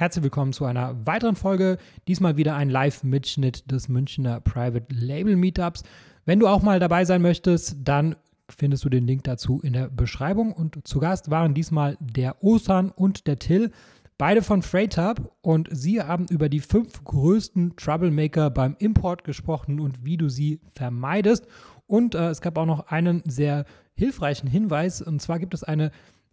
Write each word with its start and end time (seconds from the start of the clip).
Herzlich 0.00 0.22
willkommen 0.22 0.54
zu 0.54 0.64
einer 0.64 0.96
weiteren 1.04 1.36
Folge. 1.36 1.76
Diesmal 2.08 2.38
wieder 2.38 2.56
ein 2.56 2.70
Live-Mitschnitt 2.70 3.70
des 3.70 3.90
Münchner 3.90 4.40
Private 4.40 4.86
Label 4.88 5.36
Meetups. 5.36 5.82
Wenn 6.24 6.40
du 6.40 6.48
auch 6.48 6.62
mal 6.62 6.80
dabei 6.80 7.04
sein 7.04 7.20
möchtest, 7.20 7.76
dann 7.84 8.16
findest 8.48 8.82
du 8.82 8.88
den 8.88 9.06
Link 9.06 9.24
dazu 9.24 9.60
in 9.60 9.74
der 9.74 9.90
Beschreibung. 9.90 10.54
Und 10.54 10.88
zu 10.88 11.00
Gast 11.00 11.30
waren 11.30 11.52
diesmal 11.52 11.98
der 12.00 12.42
Osan 12.42 12.90
und 12.90 13.26
der 13.26 13.38
Till, 13.38 13.72
beide 14.16 14.40
von 14.40 14.62
Freight. 14.62 14.98
Und 15.42 15.68
sie 15.70 16.00
haben 16.00 16.24
über 16.30 16.48
die 16.48 16.60
fünf 16.60 17.04
größten 17.04 17.76
Troublemaker 17.76 18.48
beim 18.48 18.76
Import 18.78 19.22
gesprochen 19.22 19.80
und 19.80 20.02
wie 20.02 20.16
du 20.16 20.30
sie 20.30 20.62
vermeidest. 20.74 21.46
Und 21.86 22.14
äh, 22.14 22.30
es 22.30 22.40
gab 22.40 22.56
auch 22.56 22.64
noch 22.64 22.86
einen 22.86 23.22
sehr 23.26 23.66
hilfreichen 23.92 24.48
Hinweis. 24.48 25.02
Und 25.02 25.20
zwar 25.20 25.38
gibt 25.38 25.52
es 25.52 25.62
eine 25.62 25.90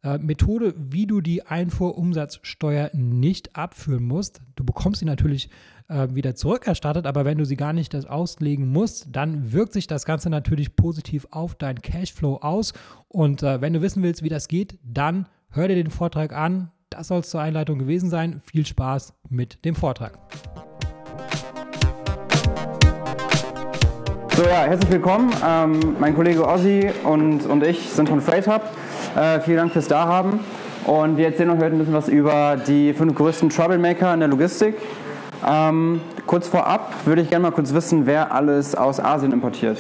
äh, 0.08 0.18
Methode, 0.20 0.74
wie 0.78 1.06
du 1.06 1.22
die 1.22 1.46
Einfuhrumsatzsteuer 1.46 2.92
nicht 2.94 3.56
abführen 3.56 4.06
musst. 4.06 4.42
Du 4.56 4.64
bekommst 4.64 5.00
sie 5.00 5.06
natürlich 5.06 5.50
äh, 5.90 6.08
wieder 6.12 6.36
zurückerstattet, 6.36 7.06
aber 7.06 7.26
wenn 7.26 7.38
du 7.38 7.46
sie 7.46 7.58
gar 7.58 7.74
nicht 7.74 7.94
das 7.94 8.06
auslegen 8.06 8.68
musst, 8.68 9.08
dann 9.12 9.52
wirkt 9.52 9.74
sich 9.74 9.88
das 9.88 10.06
Ganze 10.06 10.30
natürlich 10.30 10.76
positiv 10.76 11.28
auf 11.32 11.56
deinen 11.56 11.82
Cashflow 11.82 12.38
aus. 12.38 12.74
Und 13.10 13.44
äh, 13.44 13.60
wenn 13.62 13.74
du 13.74 13.82
wissen 13.82 14.04
willst, 14.04 14.24
wie 14.24 14.30
das 14.30 14.48
geht, 14.48 14.80
dann 14.84 15.28
hör 15.50 15.68
dir 15.68 15.76
den 15.76 15.92
Vortrag 15.92 16.34
an. 16.34 16.72
Das 16.90 17.10
soll 17.10 17.20
es 17.20 17.30
zur 17.30 17.42
Einleitung 17.42 17.80
gewesen 17.80 18.10
sein. 18.10 18.42
Viel 18.46 18.66
Spaß 18.66 19.14
mit 19.30 19.66
dem 19.66 19.76
Vortrag. 19.76 20.18
So 24.38 24.44
ja, 24.44 24.66
herzlich 24.66 24.92
willkommen. 24.92 25.32
Ähm, 25.44 25.96
mein 26.00 26.14
Kollege 26.14 26.48
Ozzy 26.48 26.92
und, 27.04 27.48
und 27.48 27.66
ich 27.66 27.90
sind 27.90 28.08
von 28.08 28.22
Freight 28.22 28.48
Hub. 28.48 28.62
Äh, 29.16 29.40
vielen 29.40 29.58
Dank 29.58 29.74
fürs 29.74 29.88
Dahaben. 29.88 30.42
Und 30.86 31.18
wir 31.18 31.26
erzählen 31.26 31.50
euch 31.50 31.58
heute 31.58 31.72
ein 31.72 31.80
bisschen 31.80 31.96
was 31.96 32.08
über 32.08 32.56
die 32.56 32.94
fünf 32.94 33.16
größten 33.16 33.50
Troublemaker 33.50 34.14
in 34.14 34.20
der 34.20 34.30
Logistik. 34.30 34.76
Ähm, 35.44 36.02
kurz 36.28 36.48
vorab 36.48 36.94
würde 37.06 37.24
ich 37.24 37.32
gerne 37.32 37.42
mal 37.42 37.52
kurz 37.52 37.74
wissen, 37.74 38.06
wer 38.06 38.32
alles 38.32 38.76
aus 38.76 39.00
Asien 39.00 39.32
importiert. 39.32 39.80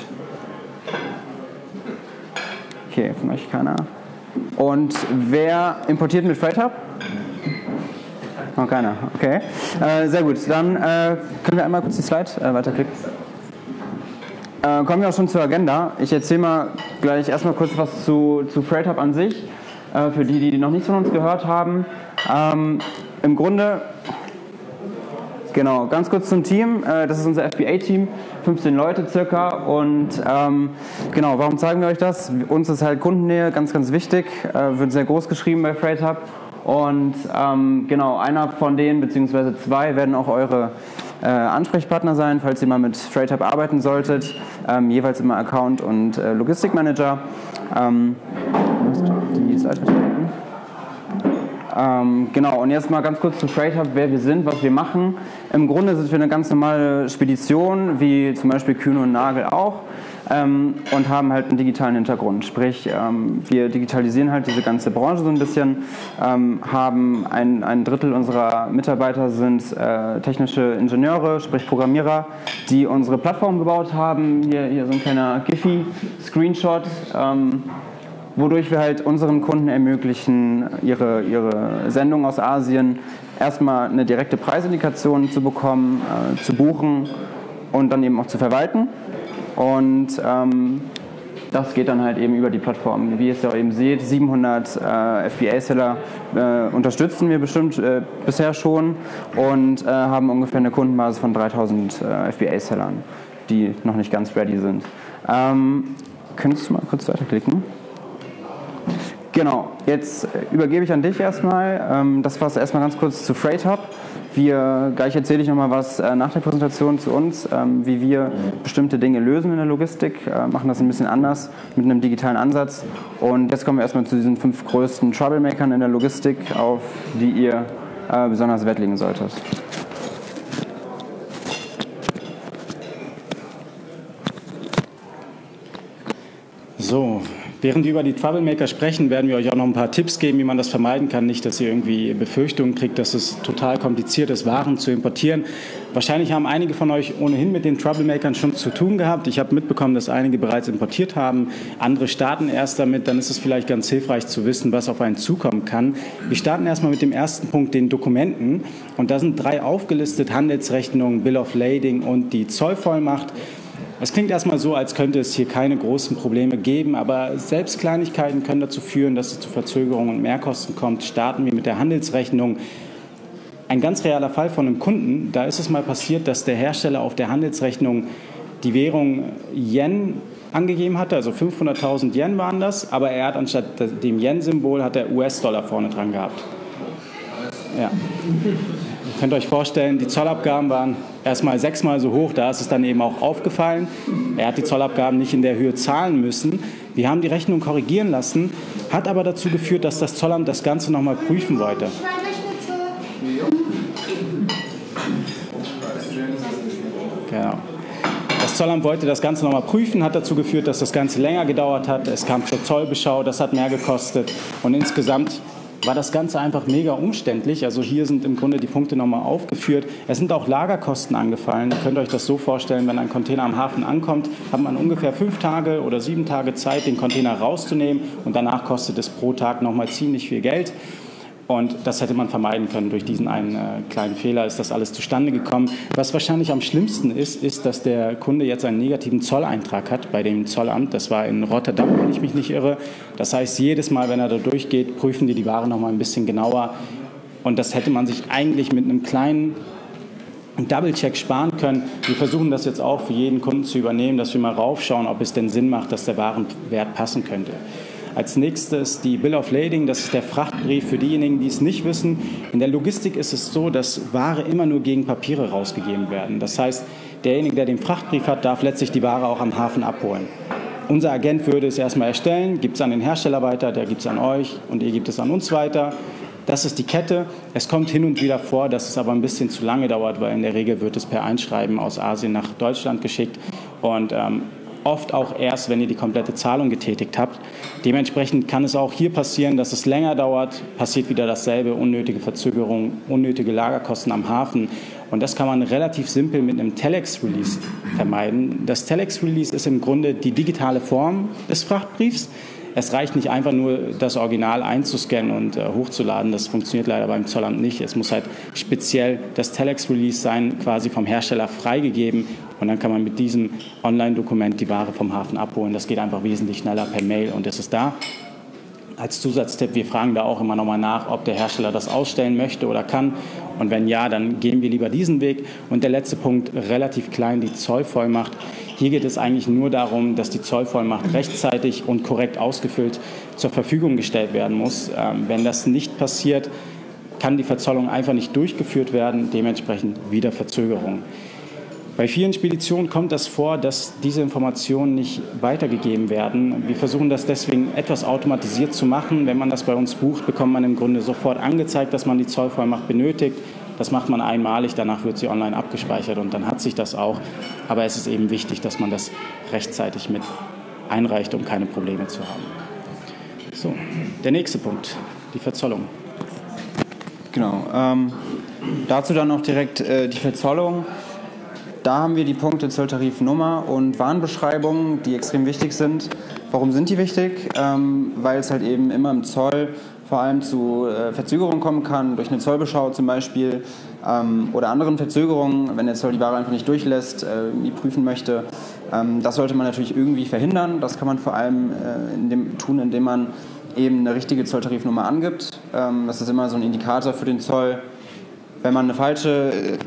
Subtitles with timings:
[2.89, 3.75] Okay, von euch keiner.
[4.55, 4.95] Und
[5.29, 6.71] wer importiert mit Freight Hub?
[8.55, 8.95] Oh, keiner.
[9.13, 9.39] Okay.
[9.79, 10.37] Äh, sehr gut.
[10.49, 10.79] Dann äh,
[11.43, 12.91] können wir einmal kurz die Slide äh, weiterklicken.
[14.63, 15.91] Äh, kommen wir auch schon zur Agenda.
[15.99, 16.67] Ich erzähle mal
[17.01, 19.43] gleich erstmal kurz was zu, zu Freight Hub an sich,
[19.93, 21.85] äh, für die, die noch nichts von uns gehört haben.
[22.33, 22.79] Ähm,
[23.21, 23.81] Im Grunde,
[25.53, 26.83] genau, ganz kurz zum Team.
[26.83, 28.07] Äh, das ist unser FBA-Team,
[28.45, 29.49] 15 Leute circa.
[29.49, 30.71] Und ähm,
[31.11, 32.31] genau, warum zeigen wir euch das?
[32.47, 34.25] Uns ist halt Kundennähe ganz, ganz wichtig.
[34.55, 36.17] Äh, wird sehr groß geschrieben bei Freight Hub.
[36.67, 40.71] Und ähm, genau, einer von denen, beziehungsweise zwei, werden auch eure
[41.21, 44.35] äh, Ansprechpartner sein, falls ihr mal mit Freight Hub arbeiten solltet.
[44.67, 47.19] Ähm, jeweils immer Account und äh, Logistikmanager.
[47.73, 48.17] Ähm,
[51.77, 54.71] ähm, genau, und jetzt mal ganz kurz zu Freight Hub, wer wir sind, was wir
[54.71, 55.15] machen.
[55.53, 59.83] Im Grunde sind wir eine ganz normale Spedition, wie zum Beispiel Kühne und Nagel auch
[60.29, 62.45] ähm, und haben halt einen digitalen Hintergrund.
[62.45, 65.83] Sprich, ähm, wir digitalisieren halt diese ganze Branche so ein bisschen,
[66.23, 72.27] ähm, haben ein, ein Drittel unserer Mitarbeiter sind äh, technische Ingenieure, sprich Programmierer,
[72.69, 74.43] die unsere Plattform gebaut haben.
[74.43, 76.83] Hier, hier so ein kleiner Giphy-Screenshot
[77.15, 77.63] ähm,
[78.37, 82.99] wodurch wir halt unseren Kunden ermöglichen, ihre, ihre Sendung aus Asien
[83.39, 87.09] erstmal eine direkte Preisindikation zu bekommen, äh, zu buchen
[87.71, 88.87] und dann eben auch zu verwalten.
[89.57, 90.81] Und ähm,
[91.51, 93.17] das geht dann halt eben über die Plattform.
[93.17, 95.97] Wie ihr es ja eben seht, 700 äh, FBA-Seller
[96.35, 98.95] äh, unterstützen wir bestimmt äh, bisher schon
[99.35, 103.03] und äh, haben ungefähr eine Kundenbasis von 3000 äh, FBA-Sellern,
[103.49, 104.83] die noch nicht ganz ready sind.
[105.27, 105.95] Ähm,
[106.35, 107.63] könntest du mal kurz weiterklicken?
[109.31, 111.83] Genau, jetzt übergebe ich an dich erstmal.
[111.91, 113.79] Ähm, das war es erstmal ganz kurz zu Freight Hub.
[114.37, 118.31] Wir, gleich erzähle ich nochmal was äh, nach der Präsentation zu uns, ähm, wie wir
[118.61, 122.37] bestimmte Dinge lösen in der Logistik, äh, machen das ein bisschen anders mit einem digitalen
[122.37, 122.85] Ansatz.
[123.19, 126.83] Und jetzt kommen wir erstmal zu diesen fünf größten Troublemakern in der Logistik, auf
[127.19, 127.65] die ihr
[128.11, 129.31] äh, besonders Wert legen solltet.
[136.77, 137.23] So,
[137.59, 140.37] Während wir über die Troublemaker sprechen, werden wir euch auch noch ein paar Tipps geben,
[140.37, 141.25] wie man das vermeiden kann.
[141.25, 145.45] Nicht, dass ihr irgendwie Befürchtungen kriegt, dass es total kompliziert ist, Waren zu importieren.
[145.93, 149.25] Wahrscheinlich haben einige von euch ohnehin mit den Troublemakern schon zu tun gehabt.
[149.25, 151.47] Ich habe mitbekommen, dass einige bereits importiert haben.
[151.79, 153.07] Andere starten erst damit.
[153.07, 155.95] Dann ist es vielleicht ganz hilfreich zu wissen, was auf einen zukommen kann.
[156.27, 158.63] Wir starten erstmal mit dem ersten Punkt, den Dokumenten.
[158.97, 163.33] Und da sind drei aufgelistet, Handelsrechnungen, Bill of Lading und die Zollvollmacht.
[163.99, 168.43] Es klingt erstmal so, als könnte es hier keine großen Probleme geben, aber selbst Kleinigkeiten
[168.43, 171.03] können dazu führen, dass es zu Verzögerungen und Mehrkosten kommt.
[171.03, 172.57] Starten wir mit der Handelsrechnung.
[173.67, 177.01] Ein ganz realer Fall von einem Kunden, da ist es mal passiert, dass der Hersteller
[177.01, 178.03] auf der Handelsrechnung
[178.63, 180.15] die Währung Yen
[180.53, 183.65] angegeben hatte, also 500.000 Yen waren das, aber er hat anstatt
[184.03, 186.41] dem Yen-Symbol hat er US-Dollar vorne dran gehabt.
[187.77, 187.91] Ja.
[189.17, 192.83] Ihr könnt euch vorstellen, die Zollabgaben waren erstmal sechsmal so hoch, da ist es dann
[192.83, 193.87] eben auch aufgefallen.
[194.37, 196.59] Er hat die Zollabgaben nicht in der Höhe zahlen müssen.
[196.93, 198.53] Wir haben die Rechnung korrigieren lassen,
[198.91, 201.87] hat aber dazu geführt, dass das Zollamt das Ganze nochmal prüfen wollte.
[207.31, 207.53] Genau.
[208.39, 211.87] Das Zollamt wollte das Ganze nochmal prüfen, hat dazu geführt, dass das Ganze länger gedauert
[211.87, 212.07] hat.
[212.07, 214.31] Es kam zur Zollbeschau, das hat mehr gekostet
[214.61, 215.41] und insgesamt
[215.85, 217.63] war das Ganze einfach mega umständlich.
[217.65, 219.85] Also hier sind im Grunde die Punkte nochmal aufgeführt.
[220.07, 221.71] Es sind auch Lagerkosten angefallen.
[221.71, 225.13] Ihr könnt euch das so vorstellen, wenn ein Container am Hafen ankommt, hat man ungefähr
[225.13, 229.61] fünf Tage oder sieben Tage Zeit, den Container rauszunehmen und danach kostet es pro Tag
[229.61, 230.73] nochmal ziemlich viel Geld.
[231.47, 232.89] Und das hätte man vermeiden können.
[232.89, 233.59] Durch diesen einen äh,
[233.89, 235.71] kleinen Fehler ist das alles zustande gekommen.
[235.95, 240.23] Was wahrscheinlich am schlimmsten ist, ist, dass der Kunde jetzt einen negativen Zolleintrag hat bei
[240.23, 240.93] dem Zollamt.
[240.93, 242.77] Das war in Rotterdam, wenn ich mich nicht irre.
[243.15, 245.97] Das heißt, jedes Mal, wenn er da durchgeht, prüfen die die Ware noch mal ein
[245.97, 246.73] bisschen genauer.
[247.45, 249.55] Und das hätte man sich eigentlich mit einem kleinen
[250.57, 251.83] Double-Check sparen können.
[252.05, 255.21] Wir versuchen das jetzt auch für jeden Kunden zu übernehmen, dass wir mal raufschauen, ob
[255.21, 257.53] es denn Sinn macht, dass der Warenwert passen könnte.
[258.17, 261.85] Als nächstes die Bill of Lading, das ist der Frachtbrief für diejenigen, die es nicht
[261.85, 262.17] wissen.
[262.51, 266.39] In der Logistik ist es so, dass Ware immer nur gegen Papiere rausgegeben werden.
[266.39, 266.83] Das heißt,
[267.23, 270.25] derjenige, der den Frachtbrief hat, darf letztlich die Ware auch am Hafen abholen.
[270.89, 274.07] Unser Agent würde es erstmal erstellen, gibt es an den Hersteller weiter, der gibt es
[274.07, 275.93] an euch und ihr gibt es an uns weiter.
[276.47, 277.27] Das ist die Kette.
[277.53, 280.33] Es kommt hin und wieder vor, dass es aber ein bisschen zu lange dauert, weil
[280.33, 283.37] in der Regel wird es per Einschreiben aus Asien nach Deutschland geschickt.
[283.83, 284.41] Und ähm,
[284.87, 287.39] oft auch erst, wenn ihr die komplette Zahlung getätigt habt.
[287.83, 292.93] Dementsprechend kann es auch hier passieren, dass es länger dauert, passiert wieder dasselbe, unnötige Verzögerung,
[293.09, 294.69] unnötige Lagerkosten am Hafen.
[295.11, 297.59] Und das kann man relativ simpel mit einem Telex-Release
[297.95, 298.63] vermeiden.
[298.65, 302.29] Das Telex-Release ist im Grunde die digitale Form des Frachtbriefs.
[302.79, 306.31] Es reicht nicht einfach nur, das Original einzuscannen und äh, hochzuladen.
[306.31, 307.81] Das funktioniert leider beim Zollamt nicht.
[307.81, 312.27] Es muss halt speziell das Telex-Release sein, quasi vom Hersteller freigegeben.
[312.59, 313.49] Und dann kann man mit diesem
[313.81, 315.73] Online-Dokument die Ware vom Hafen abholen.
[315.73, 317.95] Das geht einfach wesentlich schneller per Mail und es ist da.
[318.95, 322.67] Als Zusatztipp, wir fragen da auch immer nochmal nach, ob der Hersteller das ausstellen möchte
[322.67, 323.13] oder kann.
[323.57, 325.47] Und wenn ja, dann gehen wir lieber diesen Weg.
[325.71, 328.33] Und der letzte Punkt, relativ klein, die Zollvollmacht.
[328.77, 332.99] Hier geht es eigentlich nur darum, dass die Zollvollmacht rechtzeitig und korrekt ausgefüllt
[333.35, 334.91] zur Verfügung gestellt werden muss.
[334.95, 336.51] Ähm, wenn das nicht passiert,
[337.19, 341.01] kann die Verzollung einfach nicht durchgeführt werden, dementsprechend wieder Verzögerung.
[341.97, 346.67] Bei vielen Speditionen kommt das vor, dass diese Informationen nicht weitergegeben werden.
[346.67, 349.25] Wir versuchen das deswegen etwas automatisiert zu machen.
[349.25, 352.27] Wenn man das bei uns bucht, bekommt man im Grunde sofort angezeigt, dass man die
[352.27, 353.39] Zollvollmacht benötigt.
[353.77, 357.21] Das macht man einmalig, danach wird sie online abgespeichert und dann hat sich das auch.
[357.67, 359.11] Aber es ist eben wichtig, dass man das
[359.51, 360.23] rechtzeitig mit
[360.89, 362.43] einreicht, um keine Probleme zu haben.
[363.53, 363.73] So,
[364.23, 364.95] der nächste Punkt,
[365.33, 365.85] die Verzollung.
[367.31, 367.65] Genau.
[367.71, 368.11] Ähm,
[368.87, 370.85] dazu dann noch direkt äh, die Verzollung.
[371.87, 376.09] Da haben wir die Punkte Zolltarifnummer und Warenbeschreibung, die extrem wichtig sind.
[376.51, 377.47] Warum sind die wichtig?
[377.55, 379.69] Ähm, weil es halt eben immer im Zoll
[380.09, 383.63] vor allem zu äh, Verzögerungen kommen kann, durch eine Zollbeschau zum Beispiel
[384.05, 387.27] ähm, oder anderen Verzögerungen, wenn der Zoll die Ware einfach nicht durchlässt, äh,
[387.63, 388.43] die prüfen möchte.
[388.91, 390.81] Ähm, das sollte man natürlich irgendwie verhindern.
[390.81, 393.27] Das kann man vor allem äh, in dem, tun, indem man
[393.77, 395.57] eben eine richtige Zolltarifnummer angibt.
[395.73, 397.81] Ähm, das ist immer so ein Indikator für den Zoll.
[398.61, 399.77] Wenn man eine falsche äh,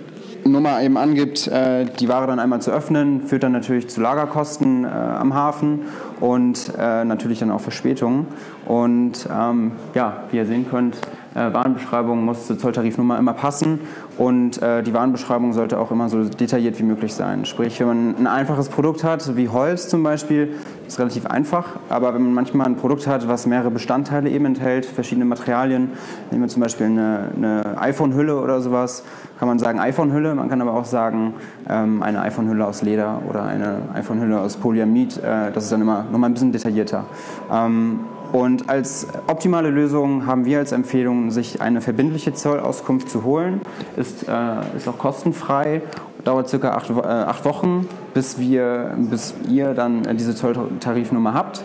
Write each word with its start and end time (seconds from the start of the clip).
Nummer 0.45 0.83
eben 0.83 0.97
angibt, 0.97 1.47
äh, 1.49 1.85
die 1.85 2.09
Ware 2.09 2.27
dann 2.27 2.39
einmal 2.39 2.61
zu 2.61 2.71
öffnen, 2.71 3.23
führt 3.23 3.43
dann 3.43 3.53
natürlich 3.53 3.89
zu 3.89 4.01
Lagerkosten 4.01 4.85
äh, 4.85 4.89
am 4.89 5.35
Hafen 5.35 5.81
und 6.21 6.73
äh, 6.79 7.05
natürlich 7.05 7.41
dann 7.41 7.51
auch 7.51 7.61
Verspätungen. 7.61 8.27
Und 8.67 9.29
ähm, 9.33 9.73
ja, 9.95 10.25
wie 10.31 10.39
ihr 10.39 10.47
sehen 10.47 10.67
könnt, 10.71 10.99
äh, 11.35 11.53
Warenbeschreibung 11.53 12.25
muss 12.25 12.47
zur 12.47 12.59
Zolltarifnummer 12.59 13.19
immer 13.19 13.33
passen 13.33 13.81
und 14.19 14.61
äh, 14.63 14.83
die 14.83 14.93
Warenbeschreibung 14.93 15.53
sollte 15.53 15.79
auch 15.79 15.91
immer 15.91 16.09
so 16.09 16.25
detailliert 16.25 16.79
wie 16.79 16.83
möglich 16.83 17.15
sein. 17.15 17.45
Sprich, 17.45 17.81
wenn 17.81 17.87
man 17.87 18.17
ein 18.17 18.27
einfaches 18.27 18.69
Produkt 18.69 19.05
hat, 19.05 19.37
wie 19.37 19.49
Holz 19.49 19.89
zum 19.89 20.03
Beispiel, 20.03 20.55
ist 20.87 20.99
relativ 20.99 21.27
einfach, 21.27 21.79
aber 21.89 22.15
wenn 22.15 22.23
man 22.23 22.35
manchmal 22.35 22.67
ein 22.67 22.77
Produkt 22.77 23.07
hat, 23.07 23.29
was 23.29 23.47
mehrere 23.47 23.71
Bestandteile 23.71 24.29
eben 24.29 24.45
enthält, 24.45 24.87
verschiedene 24.87 25.25
Materialien, 25.25 25.93
nehmen 26.31 26.43
wir 26.43 26.49
zum 26.49 26.63
Beispiel 26.63 26.87
eine, 26.87 27.31
eine 27.37 27.79
iPhone-Hülle 27.81 28.41
oder 28.41 28.61
sowas, 28.61 29.05
kann 29.39 29.47
man 29.49 29.59
sagen 29.59 29.79
iPhone-Hülle, 29.79 30.35
man 30.35 30.49
kann 30.49 30.61
aber 30.61 30.75
auch 30.75 30.85
sagen 30.85 31.35
ähm, 31.69 32.03
eine 32.03 32.21
iPhone-Hülle 32.23 32.67
aus 32.67 32.83
Leder 32.83 33.23
oder 33.29 33.45
eine 33.45 33.79
iPhone-Hülle 33.95 34.41
aus 34.41 34.57
Polyamid, 34.57 35.19
äh, 35.19 35.53
das 35.53 35.65
ist 35.65 35.73
dann 35.73 35.81
immer 35.81 36.05
nochmal 36.11 36.31
ein 36.31 36.35
bisschen 36.35 36.53
detaillierter. 36.53 37.05
Ähm, 37.51 38.01
und 38.33 38.69
als 38.69 39.07
optimale 39.27 39.71
Lösung 39.71 40.27
haben 40.27 40.45
wir 40.45 40.59
als 40.59 40.73
Empfehlung, 40.73 41.31
sich 41.31 41.61
eine 41.61 41.81
verbindliche 41.81 42.33
Zollauskunft 42.33 43.11
zu 43.11 43.25
holen. 43.25 43.61
Ist, 43.97 44.29
äh, 44.29 44.77
ist 44.77 44.89
auch 44.89 44.99
kostenfrei, 44.99 45.83
dauert 46.25 46.49
circa 46.49 46.73
acht, 46.73 46.91
äh, 46.91 47.03
acht 47.03 47.45
Wochen, 47.45 47.89
bis, 48.15 48.39
wir, 48.39 48.95
bis 48.97 49.35
ihr 49.49 49.75
dann 49.75 50.17
diese 50.17 50.35
Zolltarifnummer 50.35 51.35
habt. 51.35 51.63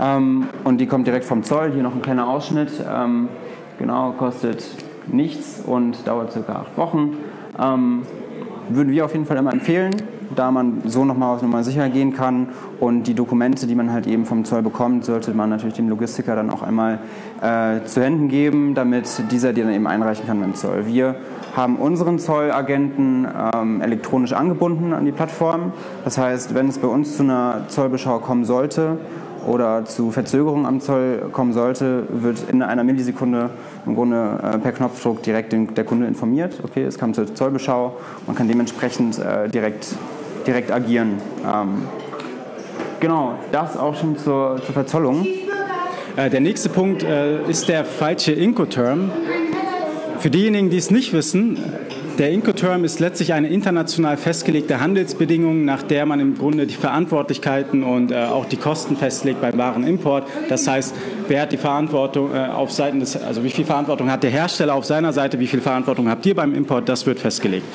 Ähm, 0.00 0.48
und 0.64 0.78
die 0.78 0.86
kommt 0.86 1.06
direkt 1.06 1.24
vom 1.24 1.42
Zoll. 1.44 1.72
Hier 1.72 1.82
noch 1.82 1.94
ein 1.94 2.02
kleiner 2.02 2.28
Ausschnitt. 2.28 2.72
Ähm, 2.88 3.28
genau, 3.78 4.12
kostet 4.12 4.64
nichts 5.06 5.62
und 5.64 6.06
dauert 6.06 6.32
circa 6.32 6.54
acht 6.54 6.76
Wochen. 6.76 7.16
Ähm, 7.60 8.02
würden 8.70 8.92
wir 8.92 9.04
auf 9.04 9.12
jeden 9.12 9.24
Fall 9.24 9.36
immer 9.36 9.52
empfehlen 9.52 9.94
da 10.34 10.50
man 10.50 10.82
so 10.86 11.04
nochmal 11.04 11.34
auf 11.34 11.42
Nummer 11.42 11.64
sicher 11.64 11.88
gehen 11.88 12.12
kann. 12.12 12.48
Und 12.80 13.04
die 13.04 13.14
Dokumente, 13.14 13.66
die 13.66 13.74
man 13.74 13.92
halt 13.92 14.06
eben 14.06 14.24
vom 14.24 14.44
Zoll 14.44 14.62
bekommt, 14.62 15.04
sollte 15.04 15.32
man 15.34 15.50
natürlich 15.50 15.76
dem 15.76 15.88
Logistiker 15.88 16.36
dann 16.36 16.50
auch 16.50 16.62
einmal 16.62 17.00
äh, 17.40 17.84
zu 17.84 18.02
Händen 18.02 18.28
geben, 18.28 18.74
damit 18.74 19.06
dieser 19.30 19.52
die 19.52 19.62
dann 19.62 19.72
eben 19.72 19.86
einreichen 19.86 20.26
kann 20.26 20.40
beim 20.40 20.54
Zoll. 20.54 20.86
Wir 20.86 21.16
haben 21.56 21.76
unseren 21.76 22.18
Zollagenten 22.18 23.26
ähm, 23.54 23.80
elektronisch 23.80 24.32
angebunden 24.32 24.92
an 24.92 25.04
die 25.04 25.12
Plattform. 25.12 25.72
Das 26.04 26.18
heißt, 26.18 26.54
wenn 26.54 26.68
es 26.68 26.78
bei 26.78 26.88
uns 26.88 27.16
zu 27.16 27.22
einer 27.22 27.64
Zollbeschau 27.68 28.18
kommen 28.18 28.44
sollte, 28.44 28.98
oder 29.46 29.84
zu 29.84 30.10
Verzögerungen 30.10 30.66
am 30.66 30.80
Zoll 30.80 31.28
kommen 31.32 31.52
sollte, 31.52 32.04
wird 32.10 32.50
in 32.50 32.62
einer 32.62 32.84
Millisekunde 32.84 33.50
im 33.86 33.94
Grunde 33.94 34.38
äh, 34.42 34.58
per 34.58 34.72
Knopfdruck 34.72 35.22
direkt 35.22 35.52
den, 35.52 35.74
der 35.74 35.84
Kunde 35.84 36.06
informiert. 36.06 36.60
Okay, 36.62 36.84
es 36.84 36.98
kam 36.98 37.14
zur 37.14 37.34
Zollbeschau, 37.34 37.96
man 38.26 38.36
kann 38.36 38.48
dementsprechend 38.48 39.18
äh, 39.18 39.48
direkt 39.48 39.94
direkt 40.48 40.72
agieren. 40.72 41.18
Ähm, 41.44 41.82
genau, 42.98 43.34
das 43.52 43.76
auch 43.76 43.94
schon 43.94 44.16
zur, 44.16 44.60
zur 44.64 44.72
Verzollung. 44.72 45.26
Äh, 46.16 46.30
der 46.30 46.40
nächste 46.40 46.70
Punkt 46.70 47.04
äh, 47.04 47.42
ist 47.48 47.68
der 47.68 47.84
falsche 47.84 48.32
Incoterm. 48.32 49.12
Für 50.18 50.30
diejenigen, 50.30 50.70
die 50.70 50.78
es 50.78 50.90
nicht 50.90 51.12
wissen, 51.12 51.62
der 52.18 52.30
Incoterm 52.30 52.82
ist 52.82 52.98
letztlich 52.98 53.32
eine 53.32 53.46
international 53.48 54.16
festgelegte 54.16 54.80
Handelsbedingung, 54.80 55.64
nach 55.64 55.84
der 55.84 56.04
man 56.06 56.18
im 56.18 56.36
Grunde 56.36 56.66
die 56.66 56.74
Verantwortlichkeiten 56.74 57.84
und 57.84 58.10
äh, 58.10 58.24
auch 58.24 58.46
die 58.46 58.56
Kosten 58.56 58.96
festlegt 58.96 59.40
beim 59.40 59.56
Warenimport. 59.56 60.26
Das 60.48 60.66
heißt, 60.66 60.94
wer 61.28 61.42
hat 61.42 61.52
die 61.52 61.58
Verantwortung 61.58 62.34
äh, 62.34 62.38
auf 62.48 62.72
Seiten 62.72 62.98
des, 62.98 63.16
also 63.22 63.44
wie 63.44 63.50
viel 63.50 63.64
Verantwortung 63.64 64.10
hat 64.10 64.24
der 64.24 64.30
Hersteller 64.30 64.74
auf 64.74 64.86
seiner 64.86 65.12
Seite, 65.12 65.38
wie 65.38 65.46
viel 65.46 65.60
Verantwortung 65.60 66.08
habt 66.08 66.26
ihr 66.26 66.34
beim 66.34 66.54
Import, 66.54 66.88
das 66.88 67.06
wird 67.06 67.20
festgelegt. 67.20 67.66